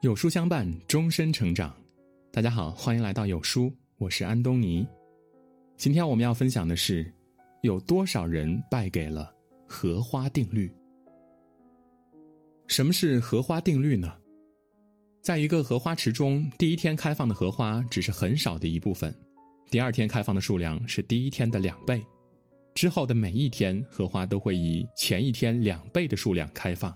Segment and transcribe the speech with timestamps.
[0.00, 1.76] 有书相伴，终身成长。
[2.32, 4.86] 大家好，欢迎来到有书，我是安东尼。
[5.76, 7.12] 今天我们要分享的是，
[7.60, 9.30] 有多少人败给了
[9.68, 10.72] 荷花定律？
[12.66, 14.10] 什么是荷花定律呢？
[15.20, 19.14] 在一个荷花池中，第一天开放的荷花只是很少的一部分，
[19.70, 22.02] 第二天开放的数量是第一天的两倍，
[22.74, 26.90] 之后的每一天荷花都会以前一天两倍的数量开放。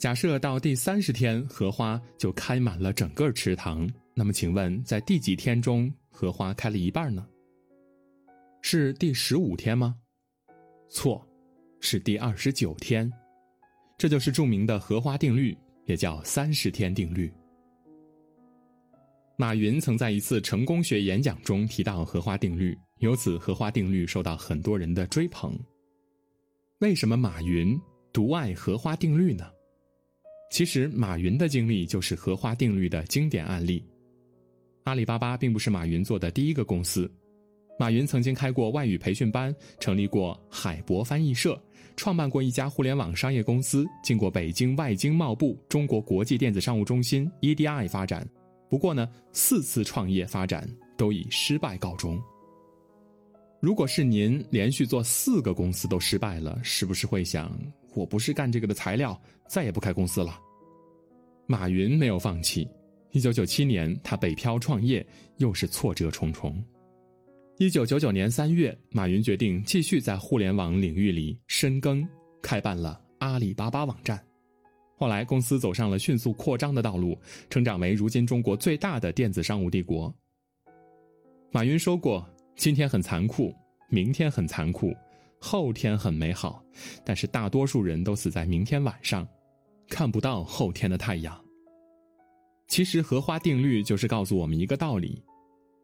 [0.00, 3.86] 假设到第三十天，荷花就开满了整个池塘。
[4.14, 7.28] 那么，请问在第几天中，荷花开了一半呢？
[8.62, 9.94] 是第十五天吗？
[10.88, 11.22] 错，
[11.80, 13.12] 是第二十九天。
[13.98, 15.54] 这就是著名的荷花定律，
[15.84, 17.30] 也叫三十天定律。
[19.36, 25.54] 马云曾在一次成功学演讲中提到荷花定律，由此荷花定律受到很多人的追捧。
[26.78, 27.78] 为什么马云
[28.14, 29.44] 独爱荷花定律呢？
[30.50, 33.82] 其实，马云的经历就是荷花定律的经典案例。
[34.82, 37.08] 阿里巴巴并不是马云做的第一个公司，
[37.78, 41.58] 马云曾经开过外语培训班，成立过海博翻译社，
[41.94, 48.28] 创办过一家互联网商业公司，进过北京外经贸部中国国际电子商务中心 （EDI） 发展。
[48.68, 52.20] 不过呢，四次创业发展都以失败告终。
[53.60, 57.56] 如果是您连续做四个公司都失败了，是不是会想？
[57.94, 60.38] 我不是干这个的材料，再也不开公司了。
[61.46, 62.68] 马云没有放弃。
[63.12, 65.04] 一九九七年，他北漂创业，
[65.38, 66.62] 又是挫折重重。
[67.58, 72.08] 一九九九年三月，马云决定继续在互联网领域里深耕，
[72.40, 74.18] 开办了阿里巴巴网站。
[74.96, 77.18] 后来，公司走上了迅速扩张的道路，
[77.48, 80.14] 成长为如今中国最大的电子商务帝国。
[81.50, 83.52] 马云说过：“今天很残酷，
[83.88, 84.94] 明天很残酷。”
[85.40, 86.62] 后天很美好，
[87.04, 89.26] 但是大多数人都死在明天晚上，
[89.88, 91.42] 看不到后天的太阳。
[92.68, 95.24] 其实荷花定律就是告诉我们一个道理：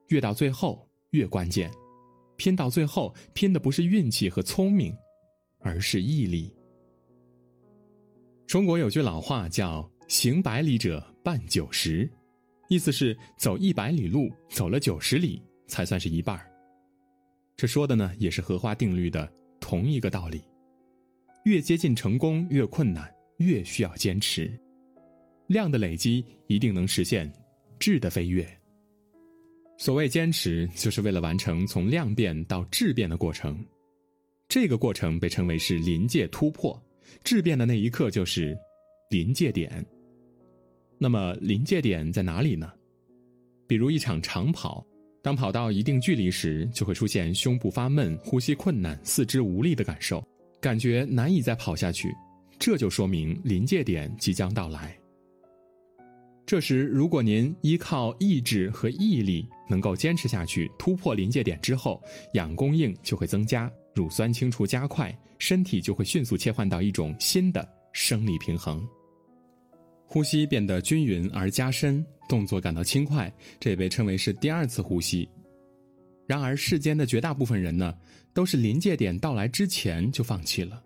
[0.08, 1.70] 越到最后越关键，
[2.36, 4.94] 拼到最后拼的不是运气和聪明，
[5.60, 6.54] 而是毅力。
[8.46, 12.08] 中国有句老话叫“行百里者半九十”，
[12.68, 16.38] 意思是走一百里路，走了九十里才算是一半
[17.56, 19.32] 这说的呢，也是荷花定律的。
[19.68, 20.40] 同一个道理，
[21.42, 24.48] 越接近成功越困难，越需要坚持。
[25.48, 27.28] 量的累积一定能实现
[27.76, 28.46] 质的飞跃。
[29.76, 33.58] 所谓坚持，就是为了完成从量变到质变的过程。
[34.48, 36.80] 这个过程被称为是临界突破，
[37.24, 38.56] 质变的那一刻就是
[39.10, 39.84] 临界点。
[40.96, 42.72] 那么临界点在哪里呢？
[43.66, 44.86] 比如一场长跑。
[45.26, 50.24] 当跑到一定距离时，就会出现胸部发闷、呼吸困难、四肢无力的感受，
[50.60, 52.14] 感觉难以再跑下去。
[52.60, 54.96] 这就说明临界点即将到来。
[56.46, 62.00] 这时，如果您依靠意志和毅力能够坚持下去，突破临界点之后，
[62.34, 68.80] 氧供应就会增加，乳酸清除加快，身体就会迅速切换到一种新的生理平衡。
[70.06, 75.28] 呼吸变得均匀而加深，动作感到轻快，这也被称为是第二次呼吸。
[76.26, 77.94] 然而，世间的绝大部分人呢，
[78.34, 80.82] 都是临界点到来之前就放弃了，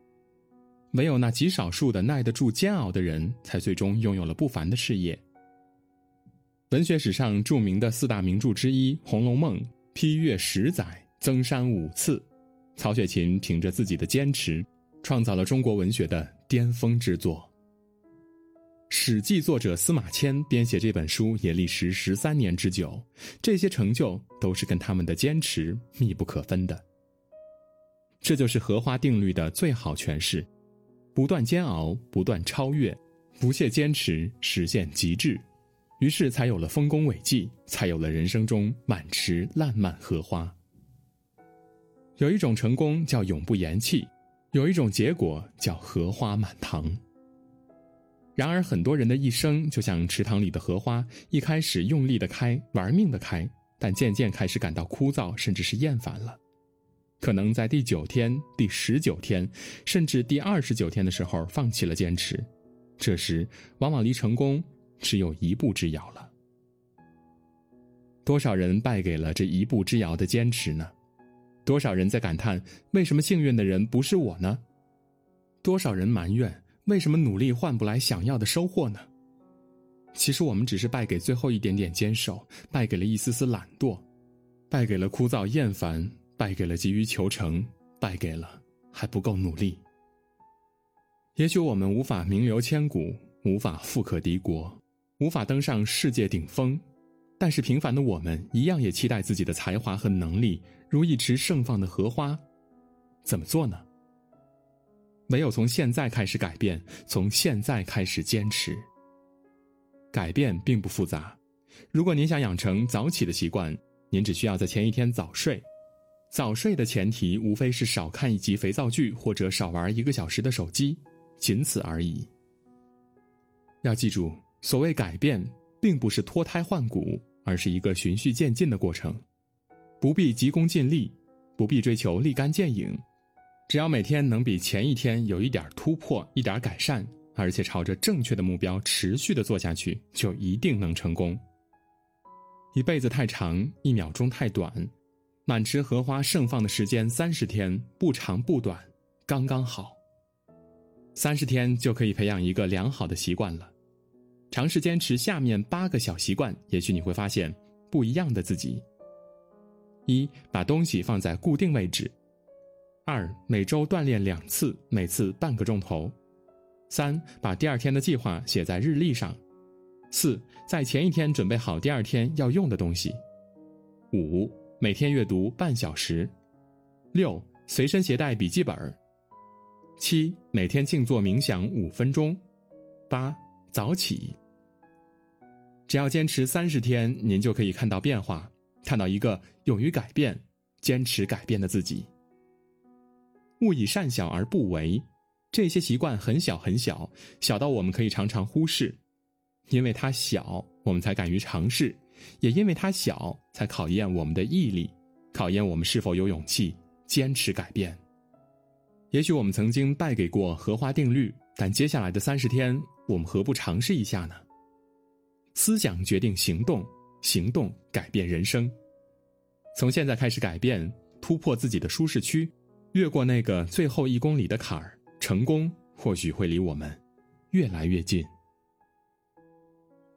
[0.92, 5.18] 唯有那极少数的耐得住煎熬的人，才最终拥有了不凡的事业。
[6.72, 9.58] 文学史上著名的四大名著之一《红楼梦》，
[9.92, 10.84] 批阅十载，
[11.20, 12.22] 增删五次，
[12.76, 14.64] 曹雪芹凭着自己的坚持，
[15.02, 17.38] 创造了中国文学的巅峰之作。
[18.92, 23.00] 《史记》作者司马迁编写这本书也历时十三年之久，
[23.40, 26.84] 这些成就都是跟他们的坚持密不可分的。
[28.20, 30.44] 这就是荷花定律的最好诠释：
[31.14, 32.94] 不断煎熬，不断超越，
[33.38, 35.40] 不懈坚持，实现极致，
[36.00, 40.52] 于是才有了丰功伟绩，才有了人生中满池烂漫荷花。
[42.16, 44.04] 有一种成功叫永不言弃，
[44.50, 46.84] 有一种结果叫荷花满堂。
[48.34, 53.48] 然而，很多人的一生就像池塘里的荷花，一开始用力的开，玩命的开，
[53.78, 56.38] 但渐渐开始感到枯燥，甚至是厌烦了。
[57.20, 59.46] 可能在第九天、第十九天，
[59.84, 62.42] 甚至第二十九天的时候，放弃了坚持。
[62.96, 63.46] 这时，
[63.78, 64.62] 往往离成功
[65.00, 66.30] 只有一步之遥了。
[68.24, 70.88] 多少人败给了这一步之遥的坚持呢？
[71.64, 72.62] 多少人在感叹：
[72.92, 74.58] 为什么幸运的人不是我呢？
[75.62, 76.50] 多少人埋怨？
[76.90, 78.98] 为什么努力换不来想要的收获呢？
[80.12, 83.96] 其实我们只是败给最后一点点坚守，败给了一丝丝懒惰，
[84.68, 87.64] 败给了枯燥厌烦，败给了急于求成，
[88.00, 88.60] 败给了
[88.92, 89.78] 还不够努力。
[91.36, 93.14] 也许我们无法名留千古，
[93.44, 94.76] 无法富可敌国，
[95.20, 96.78] 无法登上世界顶峰，
[97.38, 102.36] 但是平凡的我们一样也期待自己的才华和能力如一池盛放的荷花。
[103.22, 103.80] 怎么做呢？
[105.30, 108.76] 唯有从现在开始改变，从现在开始坚持。
[110.12, 111.36] 改变并不复杂，
[111.92, 113.76] 如果您想养成早起的习惯，
[114.10, 115.62] 您只需要在前一天早睡。
[116.32, 120.96] 早睡的前提无非是少看一集肥皂剧或者少玩一个小时的手机，
[121.38, 122.28] 仅此而已。
[123.82, 125.44] 要记住，所谓改变，
[125.80, 129.12] 并不是脱胎换骨，而是一个循序渐进的过程，
[130.00, 131.12] 不必急功近利，
[131.56, 132.96] 不必追求立竿见影，
[133.70, 137.06] 只要每天能比前一天有一点突破、一点改善，
[137.36, 141.38] 而且朝着正确的目标持续的做下去，就一定能成功。
[142.74, 144.72] 一辈子太长，一秒钟太短。
[145.44, 148.76] 满池荷花盛放的时间三十天，不长不短，
[149.24, 149.92] 刚刚好。
[151.14, 153.70] 三十天就可以培养一个良好的习惯了。
[154.50, 157.54] 尝试坚持下面八个小习惯，也许你会发现
[157.88, 158.82] 不一样的自己。
[160.06, 162.10] 一，把东西放在固定位置。
[163.10, 166.08] 二，每周锻炼两次，每次半个钟头。
[166.88, 169.36] 三，把第二天的计划写在日历上。
[170.12, 173.12] 四，在前一天准备好第二天要用的东西。
[174.12, 174.48] 五。
[174.82, 176.26] 每天阅读半小时，
[177.12, 178.74] 六随身携带笔记本
[179.98, 182.34] 七每天静坐冥想五分钟，
[183.06, 183.36] 八
[183.70, 184.34] 早起。
[185.86, 188.50] 只要坚持三十天，您就可以看到变化，
[188.82, 190.34] 看到一个勇于改变、
[190.80, 192.06] 坚持改变的自己。
[193.60, 195.02] 勿以善小而不为，
[195.52, 197.10] 这些习惯很小很小，
[197.40, 198.96] 小到我们可以常常忽视，
[199.68, 201.94] 因为它小，我们才敢于尝试。
[202.40, 204.90] 也因为它小，才考验我们的毅力，
[205.32, 206.74] 考验我们是否有勇气
[207.06, 207.96] 坚持改变。
[209.10, 212.78] 也许我们曾经败给过荷花定律，但接下来的三十天，
[213.08, 214.34] 我们何不尝试一下呢？
[215.54, 216.84] 思想决定行动，
[217.22, 218.70] 行动改变人生。
[219.78, 222.50] 从现在开始改变，突破自己的舒适区，
[222.92, 226.90] 越过那个最后一公里的坎儿，成功或许会离我们
[227.50, 228.24] 越来越近。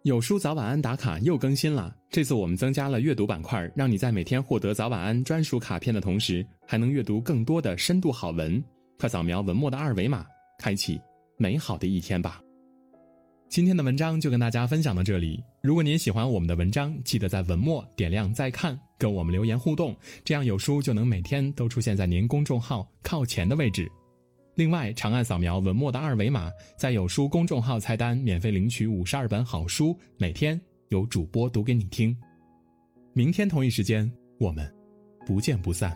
[0.01, 8.61] 有书早晚安打卡又更新了，这次我们增加了阅读板块，让你在每天获得早晚安专属卡片的同时，还能阅读更多的深度好文。
[8.99, 10.25] 快扫描文末的二维码，
[10.59, 10.99] 开启
[11.37, 12.42] 美好的一天吧。
[13.53, 15.39] 今天的文章就跟大家分享到这里。
[15.61, 19.95] 如果您喜欢我们的文章，记得在文末点亮再看，跟我们留言互动，
[20.25, 23.87] 这样有书就能每天都出现在您公众号靠前的位置。
[24.55, 30.59] 另外，长按扫描文末的二维码，在有书公众号菜单免费领取五十二本好书，每天
[30.89, 32.17] 有主播读给你听。
[33.13, 34.67] 明天同一时间，我们
[35.27, 35.95] 不见不散。